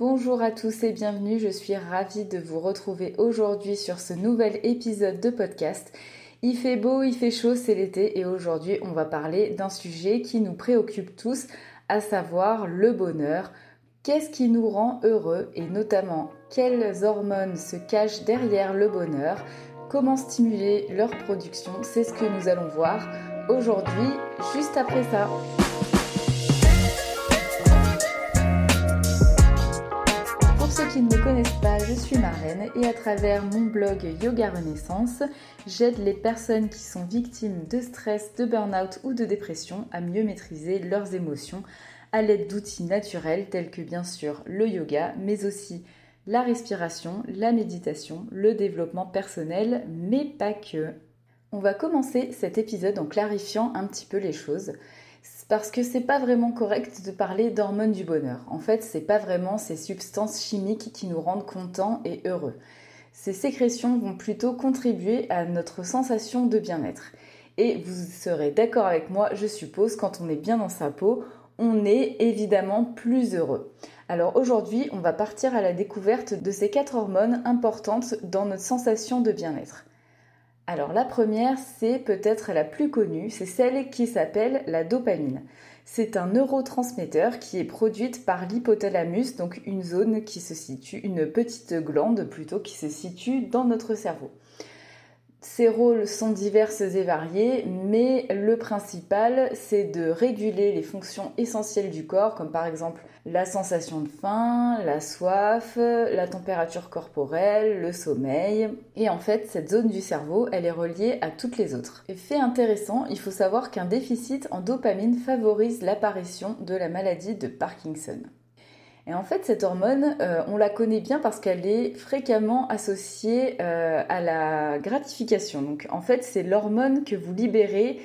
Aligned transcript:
Bonjour 0.00 0.40
à 0.40 0.50
tous 0.50 0.82
et 0.82 0.92
bienvenue, 0.92 1.38
je 1.38 1.50
suis 1.50 1.76
ravie 1.76 2.24
de 2.24 2.38
vous 2.38 2.58
retrouver 2.58 3.14
aujourd'hui 3.18 3.76
sur 3.76 4.00
ce 4.00 4.14
nouvel 4.14 4.58
épisode 4.62 5.20
de 5.20 5.28
podcast. 5.28 5.92
Il 6.40 6.56
fait 6.56 6.76
beau, 6.76 7.02
il 7.02 7.12
fait 7.12 7.30
chaud, 7.30 7.54
c'est 7.54 7.74
l'été 7.74 8.18
et 8.18 8.24
aujourd'hui 8.24 8.78
on 8.80 8.92
va 8.92 9.04
parler 9.04 9.50
d'un 9.50 9.68
sujet 9.68 10.22
qui 10.22 10.40
nous 10.40 10.54
préoccupe 10.54 11.16
tous, 11.16 11.48
à 11.90 12.00
savoir 12.00 12.66
le 12.66 12.92
bonheur. 12.92 13.52
Qu'est-ce 14.02 14.30
qui 14.30 14.48
nous 14.48 14.70
rend 14.70 15.00
heureux 15.04 15.50
et 15.54 15.66
notamment 15.66 16.30
quelles 16.48 17.04
hormones 17.04 17.56
se 17.56 17.76
cachent 17.76 18.24
derrière 18.24 18.72
le 18.72 18.88
bonheur? 18.88 19.44
Comment 19.90 20.16
stimuler 20.16 20.86
leur 20.88 21.10
production? 21.10 21.72
C'est 21.82 22.04
ce 22.04 22.14
que 22.14 22.24
nous 22.24 22.48
allons 22.48 22.68
voir 22.68 23.06
aujourd'hui, 23.50 24.08
juste 24.54 24.78
après 24.78 25.02
ça. 25.10 25.28
Ne 31.02 31.16
me 31.16 31.24
connaissent 31.24 31.60
pas, 31.62 31.78
je 31.78 31.94
suis 31.94 32.18
Marlène 32.18 32.68
et 32.74 32.86
à 32.86 32.92
travers 32.92 33.42
mon 33.42 33.62
blog 33.62 34.02
Yoga 34.22 34.50
Renaissance, 34.50 35.22
j'aide 35.66 35.98
les 35.98 36.12
personnes 36.12 36.68
qui 36.68 36.80
sont 36.80 37.04
victimes 37.04 37.64
de 37.70 37.80
stress, 37.80 38.34
de 38.34 38.44
burn-out 38.44 39.00
ou 39.02 39.14
de 39.14 39.24
dépression 39.24 39.86
à 39.92 40.02
mieux 40.02 40.24
maîtriser 40.24 40.78
leurs 40.78 41.14
émotions 41.14 41.62
à 42.12 42.20
l'aide 42.20 42.50
d'outils 42.50 42.84
naturels 42.84 43.48
tels 43.48 43.70
que 43.70 43.80
bien 43.80 44.04
sûr 44.04 44.42
le 44.44 44.68
yoga, 44.68 45.14
mais 45.18 45.46
aussi 45.46 45.84
la 46.26 46.42
respiration, 46.42 47.22
la 47.28 47.52
méditation, 47.52 48.26
le 48.30 48.54
développement 48.54 49.06
personnel, 49.06 49.86
mais 49.88 50.26
pas 50.26 50.52
que. 50.52 50.88
On 51.50 51.60
va 51.60 51.72
commencer 51.72 52.30
cet 52.32 52.58
épisode 52.58 52.98
en 52.98 53.06
clarifiant 53.06 53.72
un 53.74 53.86
petit 53.86 54.06
peu 54.06 54.18
les 54.18 54.32
choses 54.32 54.72
parce 55.50 55.72
que 55.72 55.82
c'est 55.82 56.00
pas 56.00 56.20
vraiment 56.20 56.52
correct 56.52 57.04
de 57.04 57.10
parler 57.10 57.50
d'hormones 57.50 57.90
du 57.90 58.04
bonheur. 58.04 58.38
En 58.48 58.60
fait, 58.60 58.84
c'est 58.84 59.00
pas 59.00 59.18
vraiment 59.18 59.58
ces 59.58 59.76
substances 59.76 60.44
chimiques 60.44 60.92
qui 60.94 61.08
nous 61.08 61.20
rendent 61.20 61.44
contents 61.44 62.00
et 62.04 62.20
heureux. 62.24 62.54
Ces 63.12 63.32
sécrétions 63.32 63.98
vont 63.98 64.16
plutôt 64.16 64.52
contribuer 64.52 65.28
à 65.28 65.44
notre 65.44 65.84
sensation 65.84 66.46
de 66.46 66.60
bien-être. 66.60 67.12
Et 67.58 67.78
vous 67.78 68.06
serez 68.12 68.52
d'accord 68.52 68.86
avec 68.86 69.10
moi, 69.10 69.28
je 69.34 69.48
suppose, 69.48 69.96
quand 69.96 70.20
on 70.20 70.28
est 70.28 70.36
bien 70.36 70.56
dans 70.56 70.68
sa 70.68 70.88
peau, 70.88 71.24
on 71.58 71.84
est 71.84 72.16
évidemment 72.20 72.84
plus 72.84 73.34
heureux. 73.34 73.74
Alors 74.08 74.36
aujourd'hui, 74.36 74.88
on 74.92 75.00
va 75.00 75.12
partir 75.12 75.56
à 75.56 75.62
la 75.62 75.72
découverte 75.72 76.32
de 76.32 76.50
ces 76.52 76.70
quatre 76.70 76.94
hormones 76.94 77.42
importantes 77.44 78.14
dans 78.22 78.46
notre 78.46 78.62
sensation 78.62 79.20
de 79.20 79.32
bien-être. 79.32 79.84
Alors 80.72 80.92
la 80.92 81.04
première, 81.04 81.58
c'est 81.58 81.98
peut-être 81.98 82.52
la 82.52 82.62
plus 82.62 82.90
connue, 82.90 83.28
c'est 83.28 83.44
celle 83.44 83.90
qui 83.90 84.06
s'appelle 84.06 84.62
la 84.68 84.84
dopamine. 84.84 85.42
C'est 85.84 86.16
un 86.16 86.28
neurotransmetteur 86.28 87.40
qui 87.40 87.58
est 87.58 87.64
produite 87.64 88.24
par 88.24 88.46
l'hypothalamus, 88.46 89.34
donc 89.34 89.60
une 89.66 89.82
zone 89.82 90.22
qui 90.22 90.38
se 90.38 90.54
situe, 90.54 90.98
une 90.98 91.26
petite 91.26 91.74
glande 91.74 92.22
plutôt 92.22 92.60
qui 92.60 92.76
se 92.76 92.88
situe 92.88 93.40
dans 93.40 93.64
notre 93.64 93.96
cerveau. 93.96 94.30
Ses 95.42 95.68
rôles 95.68 96.06
sont 96.06 96.32
divers 96.32 96.70
et 96.82 97.02
variés, 97.02 97.64
mais 97.66 98.26
le 98.28 98.58
principal, 98.58 99.48
c'est 99.54 99.84
de 99.84 100.10
réguler 100.10 100.72
les 100.72 100.82
fonctions 100.82 101.32
essentielles 101.38 101.90
du 101.90 102.06
corps, 102.06 102.34
comme 102.34 102.50
par 102.50 102.66
exemple 102.66 103.00
la 103.24 103.46
sensation 103.46 104.00
de 104.00 104.08
faim, 104.08 104.78
la 104.84 105.00
soif, 105.00 105.76
la 105.76 106.28
température 106.28 106.90
corporelle, 106.90 107.80
le 107.80 107.92
sommeil. 107.92 108.68
Et 108.96 109.08
en 109.08 109.18
fait, 109.18 109.46
cette 109.46 109.70
zone 109.70 109.88
du 109.88 110.02
cerveau, 110.02 110.46
elle 110.52 110.66
est 110.66 110.70
reliée 110.70 111.18
à 111.22 111.30
toutes 111.30 111.56
les 111.56 111.74
autres. 111.74 112.04
Et 112.08 112.14
fait 112.14 112.36
intéressant, 112.36 113.06
il 113.06 113.18
faut 113.18 113.30
savoir 113.30 113.70
qu'un 113.70 113.86
déficit 113.86 114.46
en 114.50 114.60
dopamine 114.60 115.16
favorise 115.16 115.80
l'apparition 115.80 116.56
de 116.60 116.74
la 116.74 116.90
maladie 116.90 117.34
de 117.34 117.48
Parkinson. 117.48 118.20
Et 119.10 119.14
en 119.14 119.24
fait, 119.24 119.44
cette 119.44 119.64
hormone, 119.64 120.14
euh, 120.20 120.44
on 120.46 120.56
la 120.56 120.70
connaît 120.70 121.00
bien 121.00 121.18
parce 121.18 121.40
qu'elle 121.40 121.66
est 121.66 121.94
fréquemment 121.94 122.68
associée 122.68 123.56
euh, 123.60 124.04
à 124.08 124.20
la 124.20 124.78
gratification. 124.78 125.62
Donc 125.62 125.88
en 125.90 126.00
fait, 126.00 126.22
c'est 126.22 126.44
l'hormone 126.44 127.02
que 127.02 127.16
vous 127.16 127.34
libérez 127.34 127.98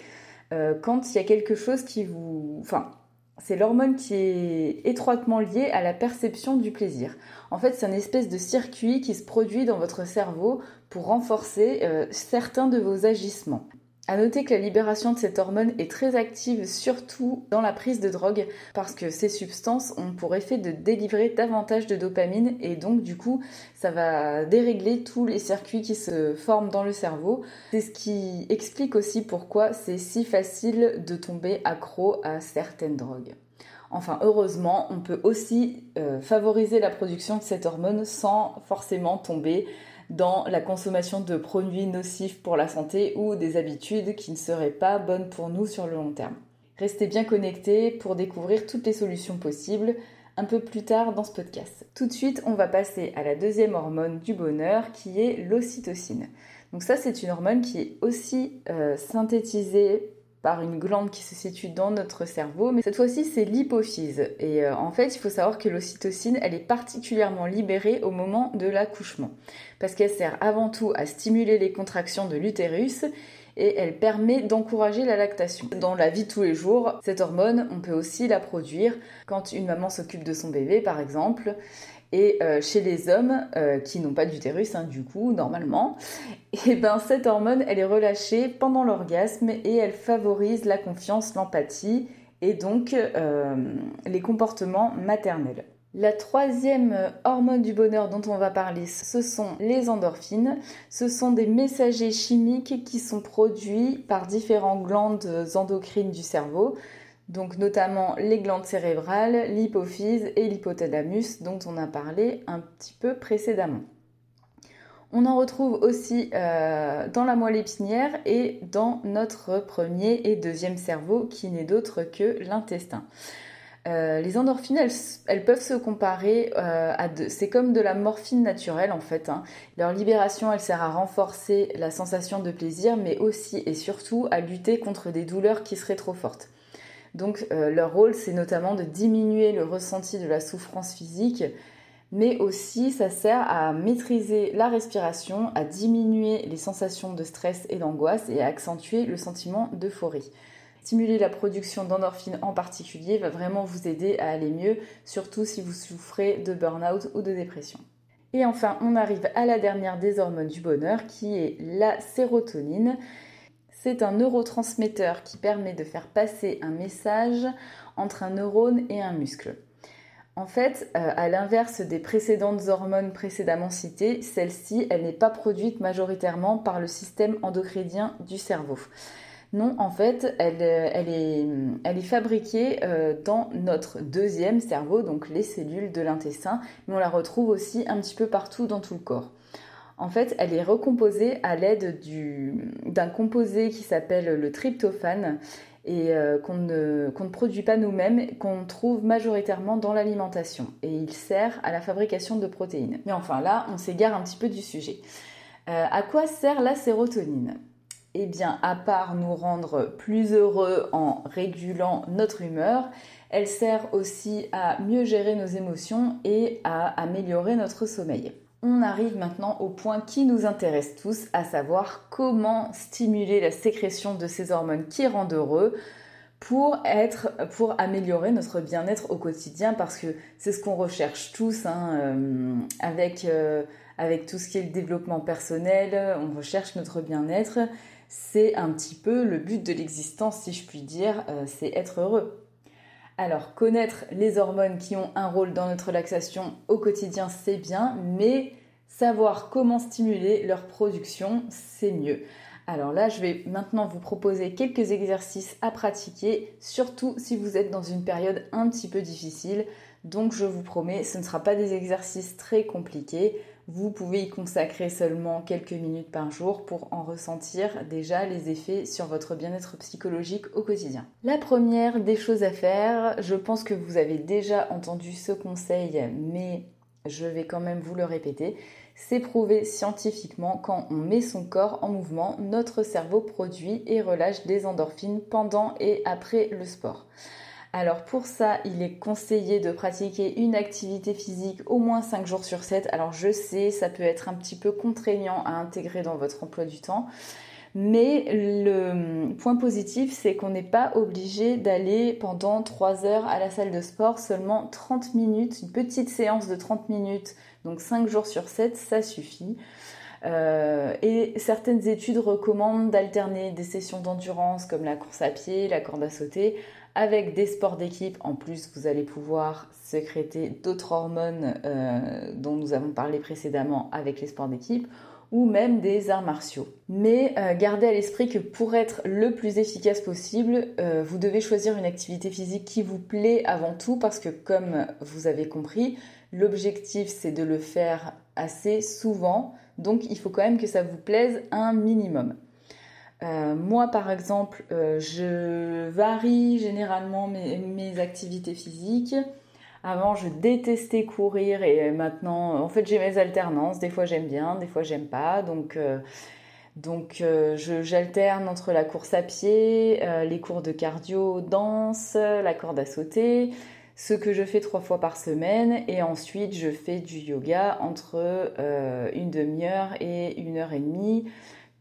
euh, 0.51 0.73
quand 0.73 1.11
il 1.11 1.15
y 1.17 1.19
a 1.19 1.23
quelque 1.23 1.53
chose 1.53 1.83
qui 1.83 2.05
vous... 2.05 2.57
Enfin, 2.59 2.89
c'est 3.37 3.55
l'hormone 3.55 3.97
qui 3.97 4.15
est 4.15 4.81
étroitement 4.85 5.39
liée 5.39 5.69
à 5.71 5.83
la 5.83 5.93
perception 5.93 6.57
du 6.57 6.71
plaisir. 6.71 7.15
En 7.51 7.59
fait, 7.59 7.73
c'est 7.75 7.85
une 7.85 7.93
espèce 7.93 8.27
de 8.27 8.39
circuit 8.39 8.99
qui 8.99 9.13
se 9.13 9.23
produit 9.23 9.65
dans 9.65 9.77
votre 9.77 10.07
cerveau 10.07 10.63
pour 10.89 11.05
renforcer 11.05 11.87
certains 12.09 12.67
de 12.67 12.79
vos 12.79 13.05
agissements. 13.05 13.67
À 14.07 14.17
noter 14.17 14.43
que 14.43 14.53
la 14.53 14.59
libération 14.59 15.13
de 15.13 15.17
cette 15.17 15.39
hormone 15.39 15.73
est 15.79 15.89
très 15.89 16.15
active, 16.15 16.67
surtout 16.67 17.43
dans 17.49 17.61
la 17.61 17.73
prise 17.73 17.99
de 17.99 18.09
drogue, 18.09 18.45
parce 18.75 18.93
que 18.93 19.09
ces 19.09 19.29
substances 19.29 19.95
ont 19.97 20.11
pour 20.11 20.35
effet 20.35 20.59
de 20.59 20.69
délivrer 20.69 21.29
davantage 21.29 21.87
de 21.87 21.95
dopamine 21.95 22.55
et 22.59 22.75
donc 22.75 23.01
du 23.01 23.17
coup 23.17 23.43
ça 23.73 23.89
va 23.89 24.45
dérégler 24.45 25.03
tous 25.03 25.25
les 25.25 25.39
circuits 25.39 25.81
qui 25.81 25.95
se 25.95 26.35
forment 26.35 26.69
dans 26.69 26.83
le 26.83 26.93
cerveau. 26.93 27.41
C'est 27.71 27.81
ce 27.81 27.89
qui 27.89 28.45
explique 28.49 28.95
aussi 28.95 29.23
pourquoi 29.23 29.73
c'est 29.73 29.97
si 29.97 30.23
facile 30.23 31.03
de 31.03 31.15
tomber 31.15 31.61
accro 31.63 32.21
à 32.23 32.41
certaines 32.41 32.97
drogues. 32.97 33.33
Enfin, 33.89 34.19
heureusement, 34.21 34.87
on 34.91 34.99
peut 34.99 35.19
aussi 35.23 35.83
euh, 35.97 36.19
favoriser 36.19 36.79
la 36.79 36.89
production 36.89 37.37
de 37.37 37.43
cette 37.43 37.65
hormone 37.65 38.03
sans 38.05 38.61
forcément 38.65 39.17
tomber 39.17 39.67
dans 40.09 40.45
la 40.45 40.61
consommation 40.61 41.19
de 41.19 41.37
produits 41.37 41.87
nocifs 41.87 42.41
pour 42.41 42.57
la 42.57 42.67
santé 42.67 43.13
ou 43.15 43.35
des 43.35 43.57
habitudes 43.57 44.15
qui 44.15 44.31
ne 44.31 44.37
seraient 44.37 44.69
pas 44.69 44.99
bonnes 44.99 45.29
pour 45.29 45.49
nous 45.49 45.65
sur 45.65 45.87
le 45.87 45.95
long 45.95 46.11
terme. 46.11 46.35
Restez 46.77 47.07
bien 47.07 47.23
connectés 47.23 47.91
pour 47.91 48.15
découvrir 48.15 48.65
toutes 48.65 48.85
les 48.85 48.93
solutions 48.93 49.37
possibles 49.37 49.95
un 50.37 50.43
peu 50.43 50.59
plus 50.59 50.83
tard 50.83 51.13
dans 51.13 51.23
ce 51.23 51.31
podcast. 51.31 51.85
Tout 51.95 52.07
de 52.07 52.11
suite, 52.11 52.43
on 52.45 52.53
va 52.53 52.67
passer 52.67 53.13
à 53.15 53.23
la 53.23 53.35
deuxième 53.35 53.73
hormone 53.73 54.19
du 54.19 54.33
bonheur 54.33 54.91
qui 54.91 55.21
est 55.21 55.37
l'ocytocine. 55.37 56.27
Donc 56.73 56.83
ça, 56.83 56.97
c'est 56.97 57.23
une 57.23 57.29
hormone 57.29 57.61
qui 57.61 57.79
est 57.79 57.97
aussi 58.01 58.59
euh, 58.69 58.97
synthétisée 58.97 60.09
par 60.45 60.61
une 60.61 60.77
glande 60.77 61.09
qui 61.09 61.23
se 61.23 61.33
situe 61.33 61.69
dans 61.69 61.89
notre 61.89 62.25
cerveau, 62.27 62.71
mais 62.71 62.83
cette 62.83 62.95
fois-ci 62.95 63.25
c'est 63.25 63.45
l'hypophyse. 63.45 64.29
Et 64.37 64.63
euh, 64.63 64.75
en 64.75 64.91
fait, 64.91 65.15
il 65.15 65.17
faut 65.17 65.31
savoir 65.31 65.57
que 65.57 65.69
l'ocytocine, 65.69 66.37
elle 66.39 66.53
est 66.53 66.59
particulièrement 66.59 67.47
libérée 67.47 67.99
au 68.03 68.11
moment 68.11 68.51
de 68.53 68.67
l'accouchement, 68.67 69.31
parce 69.79 69.95
qu'elle 69.95 70.11
sert 70.11 70.37
avant 70.41 70.69
tout 70.69 70.93
à 70.93 71.07
stimuler 71.07 71.57
les 71.57 71.71
contractions 71.71 72.27
de 72.27 72.37
l'utérus 72.37 73.05
et 73.57 73.75
elle 73.77 73.97
permet 73.97 74.43
d'encourager 74.43 75.03
la 75.03 75.17
lactation. 75.17 75.67
Dans 75.79 75.95
la 75.95 76.09
vie 76.09 76.25
de 76.25 76.31
tous 76.31 76.43
les 76.43 76.53
jours, 76.53 76.99
cette 77.03 77.21
hormone, 77.21 77.67
on 77.71 77.79
peut 77.79 77.93
aussi 77.93 78.27
la 78.27 78.39
produire 78.39 78.93
quand 79.25 79.51
une 79.51 79.65
maman 79.65 79.89
s'occupe 79.89 80.23
de 80.23 80.33
son 80.33 80.51
bébé 80.51 80.79
par 80.79 80.99
exemple. 80.99 81.55
Et 82.11 82.37
euh, 82.41 82.61
chez 82.61 82.81
les 82.81 83.09
hommes 83.09 83.45
euh, 83.55 83.79
qui 83.79 83.99
n'ont 83.99 84.13
pas 84.13 84.25
d'utérus, 84.25 84.75
hein, 84.75 84.83
du 84.83 85.03
coup, 85.03 85.33
normalement, 85.33 85.97
et 86.53 86.59
eh 86.67 86.75
ben, 86.75 86.99
cette 86.99 87.27
hormone, 87.27 87.63
elle 87.67 87.79
est 87.79 87.85
relâchée 87.85 88.47
pendant 88.47 88.83
l'orgasme 88.83 89.49
et 89.49 89.75
elle 89.75 89.91
favorise 89.91 90.65
la 90.65 90.77
confiance, 90.77 91.35
l'empathie 91.35 92.07
et 92.41 92.53
donc 92.53 92.93
euh, 92.93 93.55
les 94.05 94.21
comportements 94.21 94.91
maternels. 94.91 95.65
La 95.93 96.11
troisième 96.11 97.13
hormone 97.23 97.61
du 97.61 97.71
bonheur 97.71 98.09
dont 98.09 98.21
on 98.29 98.37
va 98.37 98.49
parler, 98.49 98.85
ce 98.85 99.21
sont 99.21 99.55
les 99.61 99.89
endorphines. 99.89 100.57
Ce 100.89 101.07
sont 101.07 101.31
des 101.31 101.45
messagers 101.45 102.11
chimiques 102.11 102.83
qui 102.83 102.99
sont 102.99 103.21
produits 103.21 104.03
par 104.05 104.27
différentes 104.27 104.83
glandes 104.83 105.25
endocrines 105.55 106.11
du 106.11 106.21
cerveau 106.21 106.75
donc 107.29 107.57
notamment 107.57 108.15
les 108.17 108.39
glandes 108.39 108.65
cérébrales, 108.65 109.53
l'hypophyse 109.53 110.31
et 110.35 110.47
l'hypothalamus 110.47 111.41
dont 111.41 111.59
on 111.65 111.77
a 111.77 111.87
parlé 111.87 112.43
un 112.47 112.59
petit 112.59 112.93
peu 112.93 113.15
précédemment. 113.15 113.81
On 115.11 115.25
en 115.25 115.37
retrouve 115.37 115.73
aussi 115.81 116.29
euh, 116.33 117.07
dans 117.07 117.23
la 117.23 117.35
moelle 117.35 117.55
épinière 117.55 118.19
et 118.25 118.59
dans 118.63 119.01
notre 119.03 119.59
premier 119.59 120.21
et 120.25 120.35
deuxième 120.35 120.77
cerveau 120.77 121.25
qui 121.25 121.49
n'est 121.49 121.63
d'autre 121.63 122.03
que 122.03 122.37
l'intestin. 122.43 123.05
Euh, 123.87 124.19
les 124.19 124.35
endorphines, 124.35 124.79
elles, 125.27 125.45
peuvent 125.45 125.61
se 125.61 125.75
comparer 125.75 126.51
euh, 126.57 126.93
à 126.97 127.07
deux. 127.07 127.29
C'est 127.29 127.49
comme 127.49 127.71
de 127.71 127.81
la 127.81 127.93
morphine 127.93 128.41
naturelle 128.41 128.91
en 128.91 128.99
fait. 128.99 129.29
Hein. 129.29 129.43
Leur 129.77 129.93
libération, 129.93 130.51
elle 130.51 130.59
sert 130.59 130.81
à 130.81 130.89
renforcer 130.89 131.71
la 131.75 131.91
sensation 131.91 132.39
de 132.39 132.51
plaisir, 132.51 132.97
mais 132.97 133.17
aussi 133.19 133.61
et 133.65 133.75
surtout 133.75 134.27
à 134.31 134.39
lutter 134.39 134.79
contre 134.79 135.11
des 135.11 135.23
douleurs 135.23 135.63
qui 135.63 135.75
seraient 135.75 135.95
trop 135.95 136.13
fortes. 136.13 136.49
Donc 137.15 137.47
euh, 137.53 137.69
leur 137.69 137.93
rôle, 137.93 138.13
c'est 138.13 138.33
notamment 138.33 138.75
de 138.75 138.83
diminuer 138.83 139.53
le 139.53 139.63
ressenti 139.63 140.19
de 140.19 140.27
la 140.27 140.41
souffrance 140.41 140.93
physique, 140.93 141.45
mais 142.11 142.37
aussi 142.39 142.91
ça 142.91 143.09
sert 143.09 143.49
à 143.49 143.71
maîtriser 143.71 144.51
la 144.53 144.67
respiration, 144.67 145.49
à 145.55 145.63
diminuer 145.63 146.45
les 146.45 146.57
sensations 146.57 147.13
de 147.13 147.23
stress 147.23 147.67
et 147.69 147.77
d'angoisse 147.77 148.27
et 148.27 148.41
à 148.41 148.47
accentuer 148.47 149.05
le 149.05 149.15
sentiment 149.15 149.69
d'euphorie. 149.71 150.29
Stimuler 150.83 151.17
la 151.17 151.29
production 151.29 151.85
d'endorphines 151.85 152.37
en 152.41 152.51
particulier 152.51 153.17
va 153.17 153.29
vraiment 153.29 153.63
vous 153.63 153.87
aider 153.87 154.17
à 154.19 154.29
aller 154.29 154.51
mieux, 154.51 154.77
surtout 155.05 155.45
si 155.45 155.61
vous 155.61 155.71
souffrez 155.71 156.43
de 156.45 156.53
burn-out 156.53 157.09
ou 157.13 157.21
de 157.21 157.33
dépression. 157.33 157.79
Et 158.33 158.43
enfin, 158.43 158.77
on 158.81 158.97
arrive 158.97 159.29
à 159.35 159.45
la 159.45 159.57
dernière 159.57 159.97
des 159.97 160.19
hormones 160.19 160.49
du 160.49 160.59
bonheur 160.59 161.07
qui 161.07 161.37
est 161.37 161.57
la 161.61 162.01
sérotonine. 162.01 162.97
C'est 163.85 164.01
un 164.01 164.13
neurotransmetteur 164.13 165.21
qui 165.21 165.37
permet 165.37 165.73
de 165.73 165.83
faire 165.83 166.07
passer 166.07 166.57
un 166.63 166.71
message 166.71 167.45
entre 167.97 168.23
un 168.23 168.31
neurone 168.31 168.87
et 168.89 168.99
un 168.99 169.13
muscle. 169.13 169.57
En 170.35 170.47
fait, 170.47 170.89
euh, 170.97 171.11
à 171.15 171.29
l'inverse 171.29 171.81
des 171.81 171.99
précédentes 171.99 172.67
hormones 172.67 173.13
précédemment 173.13 173.69
citées, 173.69 174.23
celle-ci, 174.23 174.87
elle 174.89 175.03
n'est 175.03 175.13
pas 175.13 175.29
produite 175.29 175.81
majoritairement 175.81 176.57
par 176.57 176.79
le 176.79 176.87
système 176.87 177.37
endocrinien 177.43 178.15
du 178.27 178.39
cerveau. 178.39 178.79
Non, 179.53 179.75
en 179.77 179.91
fait, 179.91 180.33
elle, 180.39 180.63
euh, 180.63 181.77
est, 181.85 182.01
fabriquée 182.01 182.83
euh, 182.83 183.13
dans 183.23 183.51
notre 183.53 184.01
deuxième 184.01 184.61
cerveau, 184.61 185.03
donc 185.03 185.29
les 185.29 185.43
cellules 185.43 185.91
de 185.91 186.01
l'intestin, 186.01 186.59
mais 186.87 186.95
on 186.95 186.99
la 186.99 187.09
retrouve 187.09 187.49
aussi 187.49 187.85
un 187.87 188.01
petit 188.01 188.15
peu 188.15 188.25
partout 188.25 188.65
dans 188.65 188.79
tout 188.79 188.95
le 188.95 188.99
corps. 188.99 189.29
En 189.97 190.09
fait, 190.09 190.35
elle 190.39 190.53
est 190.53 190.63
recomposée 190.63 191.37
à 191.43 191.55
l'aide 191.55 191.99
d'un 192.85 193.07
composé 193.07 193.69
qui 193.69 193.83
s'appelle 193.83 194.39
le 194.39 194.51
tryptophane 194.51 195.39
et 195.85 196.13
euh, 196.13 196.39
qu'on 196.39 196.55
ne, 196.55 197.09
produit 197.31 197.61
pas 197.61 197.77
nous-mêmes, 197.77 198.37
qu'on 198.37 198.65
trouve 198.65 199.05
majoritairement 199.05 199.77
dans 199.77 199.93
l'alimentation. 199.93 200.67
Et 200.81 200.89
il 200.89 201.13
sert 201.13 201.59
à 201.63 201.71
la 201.71 201.81
fabrication 201.81 202.37
de 202.37 202.47
protéines. 202.47 202.99
Mais 203.05 203.13
enfin 203.13 203.39
là, 203.39 203.67
on 203.71 203.77
s'égare 203.77 204.15
un 204.15 204.23
petit 204.23 204.37
peu 204.37 204.49
du 204.49 204.61
sujet. 204.61 204.97
à 205.67 206.01
quoi 206.03 206.27
sert 206.27 206.61
la 206.61 206.75
sérotonine? 206.75 207.59
Eh 208.17 208.27
bien, 208.27 208.59
à 208.61 208.77
part 208.77 209.13
nous 209.13 209.35
rendre 209.35 209.93
plus 209.97 210.33
heureux 210.33 210.87
en 210.93 211.21
régulant 211.25 212.03
notre 212.07 212.41
humeur, 212.43 212.89
elle 213.29 213.45
sert 213.45 213.93
aussi 213.93 214.47
à 214.53 214.81
mieux 214.81 215.03
gérer 215.03 215.35
nos 215.35 215.45
émotions 215.45 216.15
et 216.23 216.61
à 216.63 216.87
améliorer 217.01 217.57
notre 217.57 217.85
sommeil. 217.85 218.31
On 218.61 218.81
arrive 218.81 219.17
maintenant 219.17 219.57
au 219.59 219.69
point 219.69 220.01
qui 220.01 220.25
nous 220.25 220.45
intéresse 220.45 220.95
tous, 220.95 221.27
à 221.33 221.43
savoir 221.43 222.07
comment 222.09 222.71
stimuler 222.73 223.39
la 223.39 223.51
sécrétion 223.51 224.15
de 224.15 224.27
ces 224.27 224.51
hormones 224.51 224.87
qui 224.87 225.05
rendent 225.07 225.33
heureux 225.33 225.75
pour 226.39 226.77
être, 226.85 227.31
pour 227.55 227.79
améliorer 227.79 228.31
notre 228.31 228.61
bien-être 228.61 229.11
au 229.11 229.17
quotidien, 229.17 229.73
parce 229.73 229.97
que 229.97 230.15
c'est 230.37 230.51
ce 230.51 230.61
qu'on 230.61 230.75
recherche 230.75 231.31
tous 231.31 231.65
hein, 231.65 231.99
euh, 232.01 232.55
avec, 232.79 233.25
euh, 233.25 233.63
avec 233.97 234.25
tout 234.25 234.37
ce 234.37 234.49
qui 234.49 234.57
est 234.57 234.63
le 234.63 234.69
développement 234.69 235.19
personnel. 235.19 236.17
On 236.19 236.35
recherche 236.35 236.75
notre 236.75 237.01
bien-être 237.01 237.59
c'est 238.09 238.55
un 238.55 238.69
petit 238.71 238.95
peu 238.95 239.23
le 239.23 239.37
but 239.37 239.63
de 239.63 239.73
l'existence, 239.73 240.41
si 240.43 240.53
je 240.53 240.65
puis 240.65 240.81
dire, 240.81 241.23
euh, 241.29 241.43
c'est 241.47 241.71
être 241.75 242.01
heureux. 242.01 242.44
Alors, 243.17 243.53
connaître 243.53 244.03
les 244.11 244.37
hormones 244.37 244.77
qui 244.77 244.97
ont 244.97 245.11
un 245.15 245.29
rôle 245.29 245.53
dans 245.53 245.67
notre 245.67 245.87
relaxation 245.87 246.53
au 246.67 246.77
quotidien, 246.77 247.29
c'est 247.29 247.55
bien, 247.55 247.97
mais 248.03 248.51
savoir 248.89 249.49
comment 249.49 249.79
stimuler 249.79 250.45
leur 250.45 250.67
production, 250.67 251.43
c'est 251.49 251.91
mieux. 251.91 252.23
Alors 252.67 252.91
là, 252.91 253.07
je 253.07 253.21
vais 253.21 253.43
maintenant 253.47 253.87
vous 253.87 253.99
proposer 253.99 254.53
quelques 254.53 254.91
exercices 254.91 255.55
à 255.61 255.71
pratiquer, 255.71 256.57
surtout 256.59 257.15
si 257.17 257.37
vous 257.37 257.55
êtes 257.55 257.71
dans 257.71 257.83
une 257.83 258.03
période 258.03 258.43
un 258.51 258.69
petit 258.69 258.89
peu 258.89 259.01
difficile. 259.01 259.65
Donc 260.03 260.33
je 260.33 260.45
vous 260.45 260.63
promets, 260.63 261.03
ce 261.03 261.17
ne 261.17 261.23
sera 261.23 261.41
pas 261.41 261.55
des 261.55 261.73
exercices 261.73 262.35
très 262.35 262.65
compliqués 262.65 263.41
vous 263.67 263.89
pouvez 263.89 264.21
y 264.23 264.29
consacrer 264.29 264.89
seulement 264.89 265.41
quelques 265.41 265.71
minutes 265.71 266.11
par 266.11 266.29
jour 266.29 266.65
pour 266.65 266.87
en 266.91 267.03
ressentir 267.03 267.83
déjà 267.89 268.25
les 268.25 268.49
effets 268.49 268.85
sur 268.85 269.07
votre 269.07 269.35
bien-être 269.35 269.77
psychologique 269.77 270.45
au 270.55 270.61
quotidien. 270.61 271.07
La 271.23 271.37
première 271.37 271.99
des 271.99 272.15
choses 272.15 272.43
à 272.43 272.51
faire, 272.51 273.21
je 273.21 273.35
pense 273.35 273.63
que 273.63 273.73
vous 273.73 273.97
avez 273.97 274.17
déjà 274.17 274.71
entendu 274.71 275.13
ce 275.13 275.31
conseil, 275.31 276.09
mais 276.15 276.63
je 277.05 277.25
vais 277.25 277.45
quand 277.45 277.59
même 277.59 277.79
vous 277.79 277.95
le 277.95 278.05
répéter, 278.05 278.55
c'est 278.95 279.19
prouvé 279.19 279.65
scientifiquement 279.65 280.57
quand 280.57 280.87
on 280.89 280.95
met 280.95 281.21
son 281.21 281.45
corps 281.45 281.79
en 281.81 281.89
mouvement, 281.89 282.37
notre 282.39 282.83
cerveau 282.83 283.19
produit 283.19 283.83
et 283.87 284.01
relâche 284.01 284.45
des 284.45 284.65
endorphines 284.65 285.21
pendant 285.21 285.75
et 285.79 286.01
après 286.05 286.47
le 286.51 286.65
sport. 286.65 287.05
Alors 287.77 288.05
pour 288.05 288.25
ça, 288.25 288.59
il 288.63 288.81
est 288.81 288.93
conseillé 288.93 289.59
de 289.59 289.73
pratiquer 289.73 290.39
une 290.39 290.55
activité 290.55 291.13
physique 291.13 291.59
au 291.65 291.77
moins 291.77 292.01
5 292.01 292.25
jours 292.25 292.45
sur 292.45 292.63
7. 292.63 292.87
Alors 292.93 293.11
je 293.11 293.33
sais, 293.33 293.69
ça 293.69 293.89
peut 293.89 294.01
être 294.01 294.29
un 294.29 294.33
petit 294.33 294.55
peu 294.55 294.71
contraignant 294.71 295.43
à 295.43 295.49
intégrer 295.49 296.01
dans 296.01 296.15
votre 296.15 296.41
emploi 296.41 296.63
du 296.63 296.79
temps. 296.79 297.07
Mais 297.73 298.27
le 298.31 299.33
point 299.33 299.57
positif, 299.57 300.13
c'est 300.13 300.37
qu'on 300.37 300.51
n'est 300.51 300.63
pas 300.63 300.93
obligé 300.95 301.57
d'aller 301.57 302.13
pendant 302.13 302.63
3 302.63 303.05
heures 303.05 303.27
à 303.27 303.39
la 303.39 303.49
salle 303.49 303.71
de 303.71 303.81
sport, 303.81 304.19
seulement 304.19 304.67
30 304.67 305.13
minutes, 305.13 305.59
une 305.61 305.73
petite 305.73 306.07
séance 306.07 306.47
de 306.47 306.55
30 306.55 306.87
minutes, 306.87 307.35
donc 307.65 307.81
5 307.81 308.07
jours 308.07 308.25
sur 308.25 308.47
7, 308.47 308.77
ça 308.77 309.01
suffit. 309.01 309.57
Euh, 310.23 310.95
et 311.01 311.37
certaines 311.37 311.85
études 311.89 312.19
recommandent 312.19 312.89
d'alterner 312.89 313.51
des 313.51 313.63
sessions 313.63 313.99
d'endurance 313.99 314.65
comme 314.65 314.85
la 314.85 314.95
course 314.95 315.21
à 315.21 315.29
pied, 315.29 315.67
la 315.67 315.81
corde 315.81 316.03
à 316.03 316.09
sauter, 316.09 316.55
avec 316.95 317.33
des 317.33 317.45
sports 317.45 317.77
d'équipe. 317.77 318.17
En 318.21 318.35
plus, 318.35 318.71
vous 318.75 318.87
allez 318.87 319.03
pouvoir 319.03 319.67
sécréter 319.83 320.49
d'autres 320.49 320.93
hormones 320.93 321.55
euh, 321.65 322.31
dont 322.33 322.55
nous 322.55 322.73
avons 322.73 322.89
parlé 322.89 323.19
précédemment 323.19 323.89
avec 323.91 324.21
les 324.21 324.27
sports 324.27 324.47
d'équipe 324.47 324.87
ou 325.31 325.45
même 325.45 325.81
des 325.81 326.09
arts 326.09 326.21
martiaux. 326.21 326.67
Mais 326.87 327.33
euh, 327.37 327.53
gardez 327.55 327.87
à 327.87 327.91
l'esprit 327.91 328.29
que 328.29 328.39
pour 328.39 328.73
être 328.75 329.01
le 329.05 329.31
plus 329.31 329.57
efficace 329.57 329.99
possible, 329.99 330.67
euh, 330.79 331.03
vous 331.05 331.17
devez 331.17 331.41
choisir 331.41 331.77
une 331.77 331.85
activité 331.85 332.29
physique 332.29 332.65
qui 332.65 332.81
vous 332.81 332.99
plaît 332.99 333.43
avant 333.45 333.73
tout 333.73 333.97
parce 333.97 334.19
que 334.19 334.29
comme 334.29 334.87
vous 335.01 335.27
avez 335.27 335.47
compris, 335.47 335.97
l'objectif 336.31 337.07
c'est 337.09 337.31
de 337.31 337.43
le 337.43 337.57
faire 337.57 338.13
assez 338.35 338.81
souvent, 338.81 339.55
donc 339.77 340.09
il 340.09 340.17
faut 340.17 340.29
quand 340.29 340.43
même 340.43 340.59
que 340.59 340.67
ça 340.67 340.83
vous 340.83 340.97
plaise 340.97 341.41
un 341.51 341.73
minimum. 341.73 342.35
Euh, 343.25 343.55
moi, 343.55 343.87
par 343.87 344.11
exemple, 344.11 344.63
euh, 344.71 344.99
je 344.99 345.89
varie 345.89 346.59
généralement 346.59 347.27
mes, 347.27 347.99
activités 347.99 348.53
physiques. 348.53 349.15
Avant, 349.83 350.15
je 350.15 350.27
détestais 350.27 351.05
courir 351.05 351.63
et 351.63 351.91
maintenant, 351.91 352.61
en 352.61 352.69
fait, 352.69 352.85
j'ai 352.87 352.99
mes 352.99 353.17
alternances. 353.17 353.79
Des 353.79 353.89
fois, 353.89 354.05
j'aime 354.05 354.27
bien, 354.27 354.55
des 354.55 354.67
fois, 354.67 354.83
j'aime 354.83 355.07
pas. 355.07 355.41
Donc, 355.41 355.77
euh, 355.77 355.99
donc 356.75 357.23
j'alterne 357.55 358.49
entre 358.49 358.73
la 358.73 358.83
course 358.83 359.13
à 359.13 359.21
pied, 359.21 360.01
les 360.27 360.39
cours 360.41 360.61
de 360.61 360.73
cardio, 360.73 361.39
danse, 361.39 362.15
la 362.15 362.53
corde 362.53 362.77
à 362.79 362.85
sauter, 362.85 363.51
ce 363.95 364.13
que 364.13 364.33
je 364.33 364.43
fais 364.43 364.59
trois 364.59 364.81
fois 364.81 364.99
par 364.99 365.15
semaine. 365.15 365.85
Et 365.87 366.01
ensuite, 366.01 366.53
je 366.53 366.69
fais 366.69 366.99
du 366.99 367.19
yoga 367.19 367.77
entre 367.79 368.51
une 369.13 369.31
demi-heure 369.31 369.93
et 370.01 370.37
une 370.41 370.57
heure 370.57 370.73
et 370.73 370.79
demie 370.79 371.25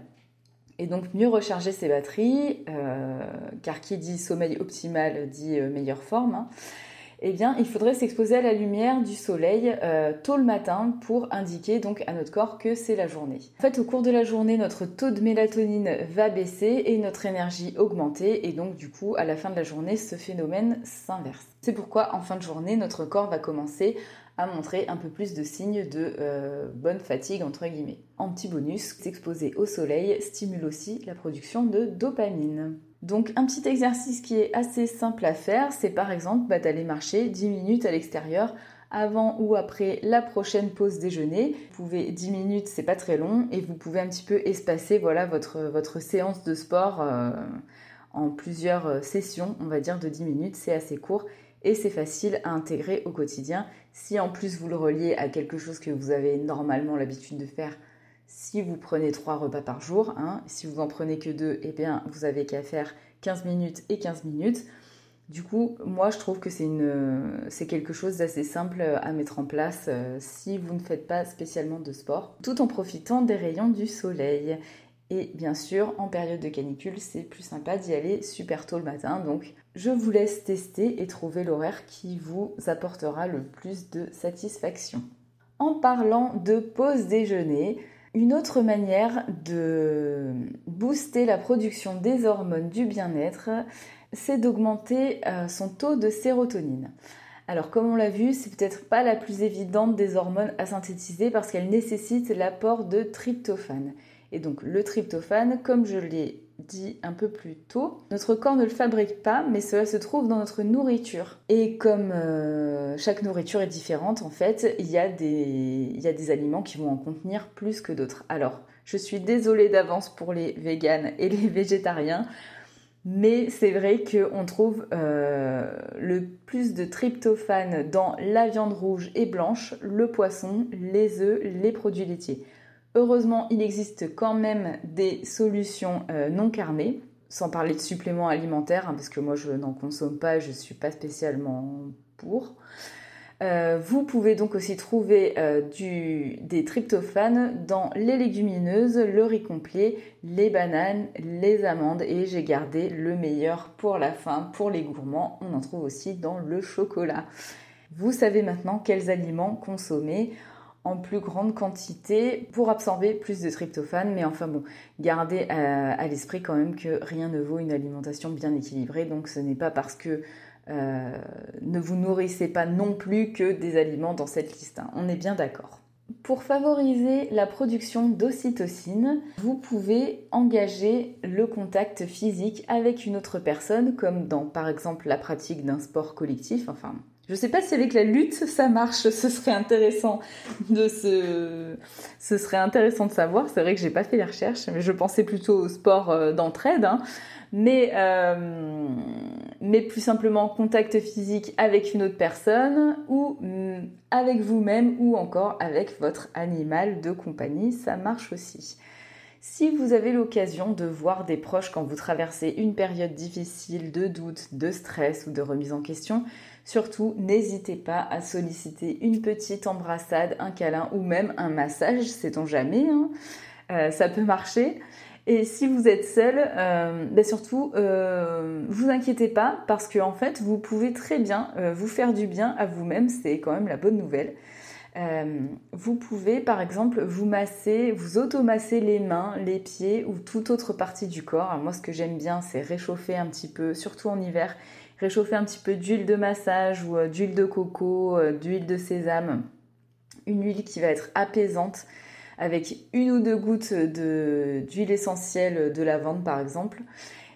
et 0.80 0.88
donc 0.88 1.14
mieux 1.14 1.28
recharger 1.28 1.72
ses 1.72 1.88
batteries, 1.88 2.64
euh, 2.70 3.20
car 3.64 3.82
qui 3.82 3.98
dit 3.98 4.18
sommeil 4.18 4.58
optimal 4.60 5.30
dit 5.30 5.60
euh, 5.60 5.70
meilleure 5.70 6.04
forme, 6.04 6.36
hein, 6.36 6.50
eh 7.20 7.32
bien 7.32 7.56
il 7.58 7.66
faudrait 7.66 7.96
s'exposer 7.96 8.36
à 8.36 8.42
la 8.42 8.54
lumière 8.54 9.02
du 9.02 9.16
soleil 9.16 9.76
euh, 9.82 10.14
tôt 10.24 10.38
le 10.38 10.44
matin 10.44 10.96
pour 11.02 11.28
indiquer 11.32 11.80
donc 11.80 12.04
à 12.06 12.14
notre 12.14 12.32
corps 12.32 12.60
que 12.60 12.76
c'est 12.76 12.96
la 12.96 13.08
journée. 13.08 13.40
En 13.58 13.62
fait 13.62 13.80
au 13.80 13.84
cours 13.84 14.04
de 14.04 14.12
la 14.12 14.24
journée 14.24 14.58
notre 14.58 14.86
taux 14.86 15.10
de 15.10 15.22
mélatonine 15.22 15.90
va 16.14 16.30
baisser 16.30 16.84
et 16.86 16.98
notre 16.98 17.26
énergie 17.26 17.74
augmenter 17.78 18.48
et 18.48 18.52
donc 18.52 18.76
du 18.76 18.92
coup 18.92 19.16
à 19.18 19.26
la 19.26 19.36
fin 19.36 19.50
de 19.50 19.56
la 19.56 19.64
journée 19.64 19.98
ce 19.98 20.16
phénomène 20.16 20.80
s'inverse. 20.84 21.48
C'est 21.62 21.74
pourquoi 21.74 22.14
en 22.16 22.22
fin 22.22 22.36
de 22.36 22.44
journée 22.44 22.76
notre 22.76 23.04
corps 23.04 23.30
va 23.30 23.40
commencer 23.40 23.98
à 24.38 24.46
montrer 24.46 24.86
un 24.88 24.98
peu 24.98 25.10
plus 25.10 25.34
de 25.34 25.44
signes 25.44 25.90
de 25.90 26.16
euh, 26.20 26.68
bonne 26.74 27.00
fatigue 27.00 27.44
entre 27.44 27.68
guillemets. 27.68 28.00
En 28.18 28.30
petit 28.30 28.48
bonus, 28.48 28.96
s'exposer 29.00 29.54
au 29.56 29.66
soleil 29.66 30.22
stimule 30.22 30.66
aussi 30.66 31.04
la 31.06 31.16
production 31.16 31.64
de 31.64 31.86
dopamine. 31.86 32.78
Donc 33.02 33.32
un 33.36 33.46
petit 33.46 33.68
exercice 33.68 34.22
qui 34.22 34.36
est 34.36 34.54
assez 34.54 34.88
simple 34.88 35.26
à 35.26 35.34
faire, 35.34 35.72
c'est 35.72 35.90
par 35.90 36.12
exemple 36.12 36.48
bah, 36.48 36.60
d'aller 36.60 36.84
marcher 36.84 37.30
10 37.30 37.50
minutes 37.50 37.86
à 37.86 37.92
l'extérieur 37.92 38.56
avant 38.90 39.38
ou 39.40 39.56
après 39.56 40.00
la 40.04 40.22
prochaine 40.22 40.70
pause 40.70 41.00
déjeuner. 41.00 41.56
Vous 41.72 41.84
pouvez 41.84 42.12
10 42.12 42.32
minutes, 42.32 42.68
c'est 42.68 42.84
pas 42.84 42.96
très 42.96 43.18
long 43.18 43.48
et 43.52 43.62
vous 43.62 43.74
pouvez 43.74 44.00
un 44.00 44.08
petit 44.08 44.24
peu 44.24 44.42
espacer 44.46 44.98
voilà 44.98 45.26
votre, 45.26 46.00
séance 46.00 46.44
de 46.44 46.54
sport 46.54 47.02
euh, 47.02 47.32
en 48.14 48.30
plusieurs 48.30 48.88
euh, 48.88 49.02
sessions, 49.02 49.56
on 49.60 49.66
va 49.66 49.80
dire 49.80 50.00
de 50.00 50.10
10 50.10 50.24
minutes, 50.24 50.56
c'est 50.56 50.74
assez 50.74 50.98
court 50.98 51.26
et 51.64 51.76
c'est 51.76 51.90
facile 51.90 52.42
à 52.44 52.52
intégrer 52.52 53.02
au 53.06 53.12
quotidien. 53.12 53.66
Si 53.94 54.20
en 54.20 54.30
plus 54.30 54.60
vous 54.60 54.68
le 54.68 54.76
reliez 54.76 55.16
à 55.16 55.30
quelque 55.30 55.58
chose 55.58 55.80
que 55.80 55.92
vous 55.92 56.12
avez 56.12 56.38
normalement 56.38 56.96
l'habitude 56.96 57.38
de 57.38 57.46
faire, 57.46 57.76
si 58.28 58.62
vous 58.62 58.78
prenez 58.78 59.12
trois 59.12 59.38
repas 59.38 59.62
par 59.62 59.82
jour, 59.82 60.14
hein, 60.18 60.42
si 60.48 60.68
vous 60.68 60.80
en 60.80 60.88
prenez 60.88 61.18
que 61.18 61.30
deux, 61.30 61.60
eh 61.64 61.72
bien 61.72 62.04
vous 62.08 62.26
avez 62.26 62.46
qu'à 62.46 62.62
faire 62.62 62.94
15 63.22 63.46
minutes 63.46 63.84
et 63.90 64.00
15 64.00 64.26
minutes. 64.26 64.66
Du 65.30 65.44
coup, 65.44 65.78
moi 65.86 66.10
je 66.10 66.18
trouve 66.20 66.40
que 66.40 66.50
c'est 66.50 67.68
quelque 67.68 67.92
chose 67.92 68.18
d'assez 68.18 68.44
simple 68.44 68.82
à 68.82 69.12
mettre 69.12 69.40
en 69.40 69.46
place 69.46 69.86
euh, 69.90 70.18
si 70.22 70.58
vous 70.58 70.74
ne 70.74 70.80
faites 70.80 71.06
pas 71.06 71.26
spécialement 71.26 71.82
de 71.82 71.92
sport, 71.92 72.38
tout 72.42 72.62
en 72.62 72.68
profitant 72.68 73.22
des 73.22 73.36
rayons 73.36 73.68
du 73.68 73.88
soleil. 73.88 74.58
Et 75.10 75.32
bien 75.36 75.54
sûr, 75.54 75.94
en 75.98 76.10
période 76.10 76.42
de 76.42 76.50
canicule, 76.50 77.00
c'est 77.00 77.22
plus 77.22 77.44
sympa 77.44 77.78
d'y 77.78 77.94
aller 77.94 78.22
super 78.22 78.66
tôt 78.66 78.78
le 78.78 78.84
matin. 78.84 79.22
Donc, 79.22 79.54
je 79.76 79.90
vous 79.90 80.12
laisse 80.12 80.44
tester 80.44 81.02
et 81.02 81.08
trouver 81.08 81.44
l'horaire 81.44 81.86
qui 81.86 82.18
vous 82.18 82.56
apportera 82.68 83.28
le 83.28 83.44
plus 83.44 83.90
de 83.90 84.10
satisfaction. 84.12 85.02
En 85.60 85.76
parlant 85.76 86.34
de 86.44 86.60
pause 86.60 87.08
déjeuner, 87.08 87.78
une 88.14 88.34
autre 88.34 88.62
manière 88.62 89.26
de 89.46 90.34
booster 90.66 91.26
la 91.26 91.38
production 91.38 91.96
des 91.96 92.26
hormones 92.26 92.70
du 92.70 92.86
bien-être, 92.86 93.50
c'est 94.14 94.38
d'augmenter 94.38 95.22
euh, 95.26 95.48
son 95.48 95.70
taux 95.70 95.96
de 95.96 96.10
sérotonine. 96.10 96.92
Alors 97.48 97.70
comme 97.70 97.86
on 97.86 97.96
l'a 97.96 98.10
vu, 98.10 98.34
c'est 98.34 98.56
peut-être 98.56 98.90
pas 98.90 99.04
la 99.04 99.16
plus 99.16 99.42
évidente 99.42 99.96
des 99.96 100.16
hormones 100.16 100.54
à 100.58 100.66
synthétiser 100.66 101.32
parce 101.32 101.50
qu'elle 101.52 101.70
nécessite 101.70 102.30
l'apport 102.30 102.86
de 102.86 103.04
tryptophane. 103.04 103.94
Et 104.32 104.40
donc 104.40 104.62
le 104.62 104.84
tryptophane, 104.84 105.62
comme 105.64 105.86
je 105.86 105.98
l'ai 105.98 106.42
dit 106.60 107.00
un 107.04 107.14
peu 107.14 107.30
plus 107.30 107.56
tôt, 107.56 108.00
notre 108.12 108.36
corps 108.36 108.56
ne 108.56 108.64
le 108.64 108.70
fabrique 108.70 109.22
pas, 109.22 109.46
mais 109.50 109.62
cela 109.62 109.86
se 109.86 109.98
trouve 109.98 110.28
dans 110.28 110.38
notre 110.38 110.64
nourriture. 110.64 111.38
Et 111.50 111.78
comme 111.78 112.12
euh, 112.12 112.98
chaque 112.98 113.24
nourriture 113.24 113.62
est 113.62 113.68
différente, 113.68 114.22
en 114.22 114.30
fait, 114.30 114.76
il 114.80 114.90
y, 114.90 114.98
a 114.98 115.08
des, 115.08 116.32
aliments 116.32 116.64
qui 116.64 116.78
vont 116.78 116.90
en 116.90 116.98
contenir 116.98 117.48
plus 117.50 117.82
que 117.82 117.94
d'autres. 117.94 118.26
Alors, 118.28 118.62
je 118.86 118.98
suis 118.98 119.20
désolée 119.20 119.70
d'avance 119.70 120.14
pour 120.14 120.34
les 120.34 120.54
véganes 120.54 121.12
et 121.20 121.30
les 121.30 121.48
végétariens, 121.48 122.26
mais 123.06 123.50
c'est 123.50 123.72
vrai 123.72 124.04
qu'on 124.04 124.46
trouve 124.46 124.88
euh, 124.94 125.72
le 125.98 126.28
plus 126.46 126.74
de 126.74 126.84
tryptophane 126.84 127.90
dans 127.90 128.16
la 128.20 128.50
viande 128.50 128.74
rouge 128.74 129.12
et 129.16 129.26
blanche, 129.26 129.76
le 129.82 130.12
poisson, 130.12 130.68
les 130.74 131.22
œufs, 131.22 131.40
les 131.44 131.72
produits 131.72 132.06
laitiers. 132.06 132.44
Heureusement, 132.98 133.46
il 133.52 133.62
existe 133.62 134.16
quand 134.16 134.34
même 134.34 134.80
des 134.84 135.24
solutions 135.24 136.02
euh, 136.10 136.30
non 136.30 136.50
carnées, 136.50 137.00
sans 137.30 137.48
parler 137.48 137.76
de 137.76 137.80
suppléments 137.80 138.28
alimentaires, 138.28 138.90
hein, 138.90 138.96
parce 138.96 139.08
que 139.08 139.20
moi 139.20 139.36
je 139.36 139.52
n'en 139.52 139.72
consomme 139.72 140.18
pas, 140.18 140.40
je 140.40 140.48
ne 140.48 140.54
suis 140.54 140.74
pas 140.74 140.90
spécialement 140.90 141.84
pour. 142.18 142.56
Euh, 143.44 143.80
vous 143.80 144.02
pouvez 144.02 144.34
donc 144.34 144.56
aussi 144.56 144.78
trouver 144.78 145.36
euh, 145.38 145.62
des 146.42 146.66
tryptophanes 146.66 147.68
dans 147.68 147.92
les 147.96 148.18
légumineuses, 148.18 148.98
le 148.98 149.24
riz 149.26 149.44
complet, 149.44 150.00
les 150.24 150.50
bananes, 150.50 151.06
les 151.20 151.66
amandes 151.66 152.02
et 152.02 152.26
j'ai 152.26 152.44
gardé 152.44 152.90
le 152.90 153.16
meilleur 153.16 153.70
pour 153.78 154.00
la 154.00 154.12
fin, 154.12 154.50
pour 154.54 154.72
les 154.72 154.82
gourmands. 154.82 155.40
On 155.42 155.56
en 155.56 155.60
trouve 155.60 155.84
aussi 155.84 156.16
dans 156.16 156.40
le 156.40 156.62
chocolat. 156.62 157.26
Vous 157.96 158.12
savez 158.12 158.42
maintenant 158.42 158.80
quels 158.80 159.12
aliments 159.12 159.54
consommer 159.54 160.34
en 160.88 160.98
plus 160.98 161.20
grande 161.20 161.54
quantité 161.54 162.48
pour 162.54 162.70
absorber 162.70 163.14
plus 163.14 163.42
de 163.42 163.50
tryptophane. 163.50 164.14
Mais 164.14 164.26
enfin 164.26 164.48
bon, 164.48 164.64
gardez 165.00 165.48
à, 165.50 166.08
l'esprit 166.08 166.42
quand 166.42 166.56
même 166.56 166.76
que 166.76 167.04
rien 167.04 167.28
ne 167.28 167.42
vaut 167.42 167.60
une 167.60 167.72
alimentation 167.72 168.30
bien 168.30 168.54
équilibrée. 168.56 169.06
Donc 169.06 169.28
ce 169.28 169.40
n'est 169.40 169.56
pas 169.56 169.72
parce 169.72 169.96
que 169.96 170.22
euh, 170.70 171.18
ne 171.62 171.80
vous 171.80 171.96
nourrissez 171.96 172.48
pas 172.48 172.66
non 172.66 172.94
plus 172.94 173.32
que 173.32 173.52
des 173.52 173.78
aliments 173.78 174.14
dans 174.14 174.28
cette 174.28 174.52
liste. 174.54 174.80
Hein. 174.80 174.90
On 174.96 175.08
est 175.08 175.16
bien 175.16 175.36
d'accord. 175.36 175.82
Pour 176.24 176.44
favoriser 176.44 177.30
la 177.32 177.46
production 177.46 178.08
d'ocytocine, 178.08 179.22
vous 179.40 179.56
pouvez 179.56 180.26
engager 180.32 181.18
le 181.24 181.48
contact 181.48 182.06
physique 182.06 182.64
avec 182.70 183.06
une 183.06 183.18
autre 183.18 183.40
personne, 183.40 183.96
comme 183.96 184.28
dans 184.28 184.46
par 184.46 184.70
exemple 184.70 185.10
la 185.10 185.18
pratique 185.18 185.66
d'un 185.66 185.80
sport 185.80 186.16
collectif, 186.16 186.70
enfin 186.70 186.96
je 187.28 187.34
ne 187.34 187.38
sais 187.38 187.50
pas 187.50 187.62
si 187.62 187.74
avec 187.74 187.94
la 187.94 188.04
lutte 188.04 188.34
ça 188.34 188.70
marche. 188.70 188.96
Ce 189.10 189.30
serait 189.30 189.52
intéressant 189.52 190.20
de 190.70 190.88
se, 190.88 191.76
ce 192.20 192.38
serait 192.38 192.58
intéressant 192.58 193.06
de 193.08 193.12
savoir. 193.12 193.50
C'est 193.50 193.62
vrai 193.62 193.76
que 193.76 193.82
j'ai 193.82 193.90
pas 193.90 194.04
fait 194.04 194.18
les 194.18 194.24
recherches, 194.24 194.68
mais 194.68 194.82
je 194.82 194.92
pensais 194.92 195.24
plutôt 195.24 195.58
au 195.58 195.68
sport 195.68 196.10
euh, 196.10 196.32
d'entraide. 196.32 196.86
Hein. 196.86 197.00
Mais, 197.54 197.92
euh, 197.96 198.88
mais 199.62 199.82
plus 199.82 200.02
simplement 200.02 200.50
contact 200.50 201.00
physique 201.00 201.54
avec 201.58 201.94
une 201.94 202.04
autre 202.04 202.18
personne 202.18 202.98
ou 203.08 203.38
mm, 203.42 203.88
avec 204.12 204.42
vous-même 204.42 204.96
ou 205.00 205.16
encore 205.16 205.58
avec 205.60 206.00
votre 206.00 206.30
animal 206.34 207.02
de 207.02 207.12
compagnie, 207.12 207.72
ça 207.72 207.96
marche 207.98 208.34
aussi. 208.34 208.78
Si 209.40 209.70
vous 209.70 209.94
avez 209.94 210.12
l'occasion 210.12 210.74
de 210.74 210.84
voir 210.86 211.24
des 211.24 211.38
proches 211.38 211.72
quand 211.72 211.84
vous 211.84 211.96
traversez 211.96 212.50
une 212.58 212.76
période 212.76 213.14
difficile 213.14 213.92
de 213.92 214.08
doute, 214.08 214.50
de 214.52 214.72
stress 214.72 215.26
ou 215.26 215.32
de 215.32 215.42
remise 215.42 215.72
en 215.72 215.82
question, 215.82 216.26
surtout 216.68 217.16
n'hésitez 217.18 217.78
pas 217.78 218.06
à 218.12 218.20
solliciter 218.20 219.00
une 219.02 219.22
petite 219.22 219.68
embrassade, 219.68 220.36
un 220.38 220.52
câlin 220.52 220.90
ou 220.92 221.02
même 221.02 221.34
un 221.38 221.48
massage, 221.48 222.04
sait-on 222.04 222.46
jamais, 222.46 222.86
hein. 222.90 223.10
euh, 223.72 223.90
ça 223.90 224.10
peut 224.10 224.24
marcher. 224.24 224.82
Et 225.28 225.46
si 225.46 225.66
vous 225.66 225.88
êtes 225.88 226.04
seul, 226.04 226.36
euh, 226.38 227.06
ben 227.10 227.24
surtout, 227.24 227.72
euh, 227.76 228.66
vous 228.68 228.90
inquiétez 228.90 229.30
pas 229.30 229.60
parce 229.68 229.88
qu'en 229.88 230.10
en 230.10 230.14
fait, 230.14 230.42
vous 230.42 230.58
pouvez 230.58 230.92
très 230.92 231.20
bien 231.20 231.54
vous 231.74 231.88
faire 231.88 232.14
du 232.14 232.28
bien 232.28 232.54
à 232.58 232.66
vous-même. 232.66 233.10
C'est 233.10 233.40
quand 233.40 233.54
même 233.54 233.68
la 233.68 233.78
bonne 233.78 233.98
nouvelle. 233.98 234.36
Vous 235.74 235.96
pouvez 235.96 236.40
par 236.40 236.60
exemple 236.60 237.04
vous 237.04 237.26
masser, 237.26 237.92
vous 237.92 238.18
automasser 238.18 238.80
les 238.80 239.00
mains, 239.00 239.36
les 239.46 239.60
pieds 239.60 240.06
ou 240.06 240.18
toute 240.18 240.50
autre 240.50 240.74
partie 240.74 241.08
du 241.08 241.24
corps. 241.24 241.56
moi 241.62 241.72
ce 241.72 241.82
que 241.82 241.92
j'aime 241.92 242.18
bien 242.18 242.42
c'est 242.42 242.62
réchauffer 242.62 243.16
un 243.16 243.28
petit 243.28 243.48
peu, 243.48 243.74
surtout 243.76 244.08
en 244.08 244.20
hiver, 244.20 244.56
réchauffer 245.00 245.36
un 245.36 245.44
petit 245.44 245.60
peu 245.60 245.76
d'huile 245.76 246.06
de 246.06 246.16
massage 246.16 246.84
ou 246.84 246.98
euh, 246.98 247.08
d'huile 247.08 247.36
de 247.36 247.46
coco, 247.46 248.18
euh, 248.18 248.32
d'huile 248.32 248.66
de 248.66 248.78
sésame. 248.78 249.44
Une 250.26 250.44
huile 250.44 250.64
qui 250.64 250.80
va 250.80 250.88
être 250.88 251.10
apaisante. 251.16 251.86
avec 252.40 252.76
une 252.94 253.10
ou 253.10 253.20
deux 253.20 253.36
gouttes 253.36 253.74
d'huile 253.74 254.92
essentielle 254.92 255.74
de 255.74 255.82
lavande 255.82 256.24
par 256.24 256.40
exemple, 256.40 256.84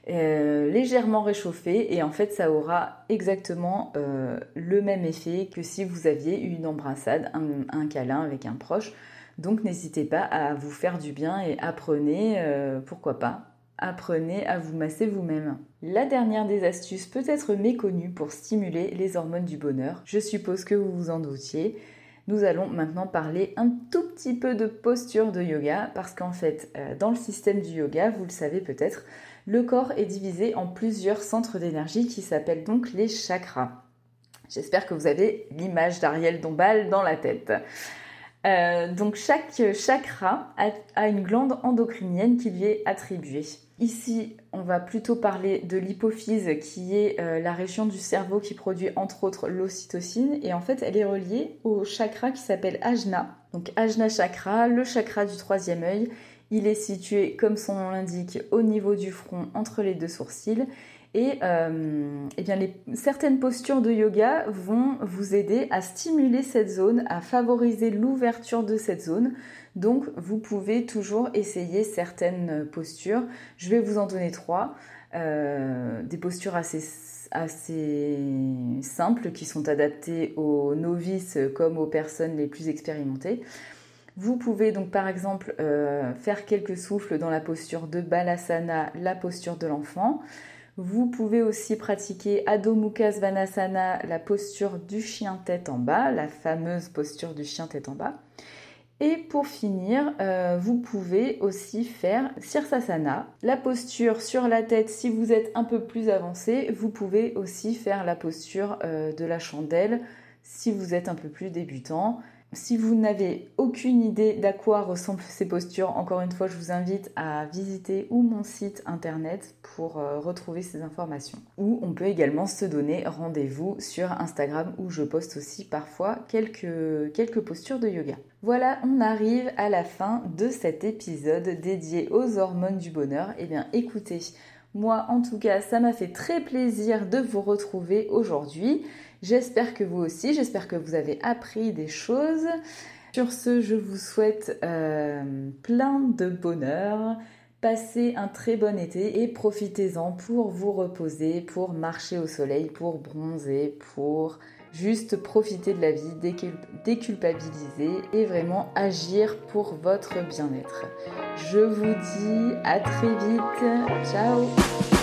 euh, 0.10 0.70
légèrement 0.70 1.24
réchauffé 1.24 1.96
et 1.96 2.04
en 2.04 2.12
fait 2.12 2.34
ça 2.34 2.52
aura 2.52 3.04
exactement 3.10 3.94
le 3.96 4.82
même 4.84 5.04
effet 5.04 5.50
que 5.52 5.64
si 5.64 5.86
vous 5.86 6.06
aviez 6.06 6.40
une 6.40 6.68
embrassade, 6.68 7.32
un, 7.34 7.88
câlin 7.88 8.22
avec 8.22 8.46
un 8.46 8.54
proche. 8.54 8.94
Donc 9.40 9.64
n'hésitez 9.64 10.04
pas 10.04 10.22
à 10.22 10.54
vous 10.54 10.70
faire 10.70 11.00
du 11.00 11.14
bien 11.14 11.42
et 11.42 11.58
apprenez, 11.58 12.40
pourquoi 12.86 13.18
pas, 13.18 13.51
apprenez 13.82 14.46
à 14.48 14.60
vous 14.60 14.78
masser 14.78 15.08
vous-même. 15.08 15.58
La 15.82 16.06
dernière 16.06 16.46
des 16.46 16.64
astuces 16.64 17.08
peut 17.08 17.24
être 17.28 17.56
méconnue 17.56 18.12
pour 18.12 18.32
stimuler 18.32 18.92
les 18.92 19.18
hormones 19.18 19.46
du 19.46 19.58
bonheur. 19.58 20.02
Je 20.06 20.20
suppose 20.20 20.64
que 20.64 20.76
vous 20.76 20.92
vous 20.92 21.10
en 21.10 21.20
doutiez. 21.20 21.78
Nous 22.28 22.44
allons 22.44 22.68
maintenant 22.68 23.08
parler 23.08 23.54
un 23.58 23.70
tout 23.92 24.08
petit 24.10 24.36
peu 24.36 24.56
de 24.56 24.68
posture 24.68 25.32
de 25.32 25.42
yoga 25.42 25.92
parce 25.96 26.14
qu'en 26.14 26.32
fait, 26.32 26.72
euh, 26.78 26.96
dans 26.96 27.10
le 27.10 27.16
système 27.16 27.62
du 27.62 27.72
yoga, 27.72 28.12
vous 28.12 28.24
le 28.24 28.30
savez 28.30 28.62
peut-être, 28.62 29.04
le 29.48 29.64
corps 29.64 29.92
est 29.98 30.06
divisé 30.06 30.54
en 30.56 30.68
plusieurs 30.68 31.22
centres 31.22 31.58
d'énergie 31.58 32.08
qui 32.08 32.22
s'appellent 32.22 32.64
donc 32.64 32.94
les 32.94 33.08
chakras. 33.08 33.84
J'espère 34.50 34.86
que 34.86 34.94
vous 34.94 35.08
avez 35.08 35.48
l'image 35.52 36.00
d'Ariel 36.00 36.42
Dombal 36.42 36.90
dans 36.90 37.02
la 37.02 37.16
tête. 37.16 37.52
Euh, 38.46 38.92
donc 38.92 39.16
chaque 39.16 39.62
chakra 39.74 40.54
a, 40.96 41.08
une 41.08 41.24
glande 41.24 41.60
endocrinienne 41.64 42.38
qui 42.38 42.50
lui 42.50 42.66
est 42.66 42.84
attribuée. 42.86 43.46
Ici, 43.82 44.38
on 44.54 44.62
va 44.62 44.80
plutôt 44.80 45.16
parler 45.16 45.58
de 45.58 45.76
l'hypophyse 45.76 46.48
qui 46.62 46.96
est 46.96 47.20
euh, 47.20 47.40
la 47.40 47.52
région 47.52 47.88
du 47.88 47.98
cerveau 47.98 48.40
qui 48.40 48.54
produit 48.54 48.90
entre 48.96 49.24
autres 49.24 49.50
l'ocytocine. 49.50 50.40
Et 50.44 50.54
en 50.54 50.62
fait 50.62 50.84
elle 50.84 50.98
est 50.98 51.04
reliée 51.04 51.58
au 51.64 51.84
chakra 51.84 52.30
qui 52.30 52.44
s'appelle 52.44 52.78
Ajna. 52.84 53.36
Donc 53.54 53.72
Ajna 53.76 54.08
chakra, 54.08 54.68
le 54.68 54.84
chakra 54.84 55.26
du 55.26 55.36
troisième 55.36 55.82
œil, 55.82 56.12
il 56.52 56.68
est 56.68 56.76
situé 56.76 57.36
comme 57.36 57.58
son 57.58 57.74
nom 57.74 57.90
l'indique 57.90 58.38
au 58.52 58.62
niveau 58.62 58.94
du 58.94 59.12
front 59.12 59.48
entre 59.56 59.82
les 59.82 59.96
deux 59.96 60.08
sourcils 60.08 60.68
et, 61.14 61.40
euh, 61.44 62.28
eh 62.38 62.44
bien 62.44 62.58
certaines 62.94 63.40
postures 63.40 63.82
de 63.82 63.92
yoga 63.92 64.46
vont 64.48 64.98
vous 65.02 65.36
aider 65.36 65.68
à 65.70 65.82
stimuler 65.82 66.42
cette 66.42 66.70
zone, 66.70 67.04
à 67.10 67.20
favoriser 67.20 67.90
l'ouverture 67.90 68.64
de 68.64 68.78
cette 68.78 69.02
zone. 69.02 69.34
Donc 69.76 70.06
vous 70.16 70.38
pouvez 70.38 70.86
toujours 70.86 71.30
essayer 71.34 71.84
certaines 71.84 72.66
postures. 72.72 73.24
Je 73.58 73.70
vais 73.70 73.80
vous 73.80 73.98
en 73.98 74.08
donner 74.08 74.32
trois. 74.32 74.76
Euh, 75.14 76.04
des 76.04 76.16
postures 76.18 76.56
assez, 76.56 76.82
assez 77.32 78.18
simples 78.82 79.32
qui 79.34 79.44
sont 79.44 79.68
adaptées 79.68 80.34
aux 80.38 80.74
novices 80.76 81.38
comme 81.54 81.78
aux 81.78 81.88
personnes 81.88 82.38
les 82.38 82.48
plus 82.48 82.70
expérimentées. 82.70 83.42
Vous 84.18 84.38
pouvez 84.38 84.72
donc 84.72 84.90
par 84.90 85.08
exemple 85.08 85.56
euh, 85.60 86.14
faire 86.16 86.46
quelques 86.46 86.78
souffles 86.78 87.18
dans 87.18 87.30
la 87.30 87.40
posture 87.40 87.88
de 87.88 88.02
Balasana, 88.02 88.92
la 88.96 89.16
posture 89.16 89.58
de 89.58 89.68
l'enfant. 89.68 90.22
Vous 90.78 91.08
pouvez 91.08 91.42
aussi 91.42 91.76
pratiquer 91.76 92.48
Adho 92.48 92.76
Mukha 92.76 93.12
la 93.12 94.20
posture 94.20 94.80
du 94.80 95.02
chien 95.02 95.42
tête 95.46 95.70
en 95.70 95.78
bas, 95.78 96.12
la 96.12 96.28
fameuse 96.28 96.90
posture 96.90 97.34
du 97.34 97.44
chien 97.44 97.68
tête 97.68 97.90
en 97.90 97.96
bas. 97.96 98.20
Et 99.02 99.18
pour 99.18 99.48
finir, 99.48 100.14
euh, 100.22 100.60
vous 100.62 100.78
pouvez 100.78 101.40
aussi 101.40 101.86
faire 101.86 102.30
Sirsasana, 102.38 103.28
la 103.42 103.58
posture 103.58 104.22
sur 104.22 104.48
la 104.48 104.62
tête 104.62 104.90
si 104.90 105.10
vous 105.10 105.34
êtes 105.34 105.52
un 105.56 105.64
peu 105.64 105.84
plus 105.84 106.10
avancé. 106.10 106.72
Vous 106.72 106.90
pouvez 106.90 107.34
aussi 107.34 107.74
faire 107.74 108.06
la 108.06 108.16
posture 108.16 108.78
euh, 108.84 109.12
de 109.12 109.26
la 109.26 109.40
chandelle 109.40 110.02
si 110.44 110.72
vous 110.72 110.94
êtes 110.94 111.10
un 111.10 111.16
peu 111.16 111.30
plus 111.30 111.50
débutant. 111.50 112.20
Si 112.54 112.76
vous 112.76 112.96
n'avez 112.96 113.50
aucune 113.58 114.02
idée 114.02 114.34
d'à 114.34 114.52
quoi 114.52 114.82
ressemblent 114.82 115.22
ces 115.22 115.48
postures, 115.48 115.96
encore 115.96 116.20
une 116.20 116.34
fois, 116.34 116.48
je 116.48 116.58
vous 116.58 116.74
invite 116.74 117.10
à 117.16 117.46
visiter 117.46 118.08
ou 118.10 118.22
mon 118.24 118.44
site 118.44 118.84
internet 118.86 119.56
pour 119.62 119.98
euh, 119.98 120.20
retrouver 120.20 120.62
ces 120.62 120.82
informations. 120.82 121.38
Ou 121.58 121.80
on 121.82 121.94
peut 121.94 122.08
également 122.08 122.48
se 122.48 122.66
donner 122.66 123.08
rendez-vous 123.08 123.78
sur 123.80 124.12
Instagram 124.12 124.74
où 124.78 124.90
je 124.90 125.04
poste 125.04 125.38
aussi 125.38 125.64
parfois 125.64 126.20
quelques, 126.28 127.14
quelques 127.14 127.40
postures 127.40 127.80
de 127.80 127.88
yoga. 127.88 128.16
Voilà, 128.44 128.80
on 128.84 129.00
arrive 129.00 129.50
à 129.56 129.70
la 129.70 129.86
fin 129.86 130.24
de 130.36 130.50
cet 130.50 130.84
épisode 130.84 131.48
dédié 131.62 132.10
aux 132.10 132.38
hormones 132.38 132.80
du 132.80 132.90
bonheur. 132.90 133.34
Eh 133.38 133.46
bien, 133.46 133.68
écoutez, 133.72 134.20
moi 134.74 135.06
en 135.10 135.22
tout 135.22 135.38
cas, 135.38 135.62
ça 135.62 135.80
m'a 135.80 135.94
fait 135.94 136.12
très 136.12 136.42
plaisir 136.42 137.08
de 137.08 137.18
vous 137.18 137.42
retrouver 137.42 138.08
aujourd'hui. 138.10 138.86
J'espère 139.22 139.74
que 139.74 139.84
vous 139.84 140.00
aussi, 140.00 140.34
j'espère 140.34 140.68
que 140.68 140.76
vous 140.76 140.96
avez 140.96 141.20
appris 141.22 141.74
des 141.74 141.88
choses. 141.88 142.48
Sur 143.14 143.34
ce, 143.34 143.62
je 143.62 143.76
vous 143.76 143.98
souhaite 143.98 144.58
euh, 144.64 145.50
plein 145.64 146.00
de 146.00 146.30
bonheur. 146.30 147.18
Passez 147.60 148.16
un 148.16 148.28
très 148.28 148.56
bon 148.56 148.80
été 148.80 149.22
et 149.22 149.28
profitez-en 149.28 150.14
pour 150.14 150.50
vous 150.50 150.72
reposer, 150.72 151.42
pour 151.42 151.74
marcher 151.74 152.18
au 152.18 152.26
soleil, 152.26 152.68
pour 152.68 152.98
bronzer, 152.98 153.78
pour 153.94 154.40
juste 154.72 155.18
profiter 155.18 155.74
de 155.74 155.82
la 155.82 155.92
vie, 155.92 156.14
déculpabiliser 156.86 157.92
et 158.14 158.26
vraiment 158.26 158.72
agir 158.76 159.38
pour 159.48 159.76
votre 159.76 160.26
bien-être. 160.28 160.86
Je 161.52 161.60
vous 161.60 161.94
dis 161.94 162.54
à 162.64 162.80
très 162.80 163.10
vite. 163.10 164.12
Ciao 164.12 165.01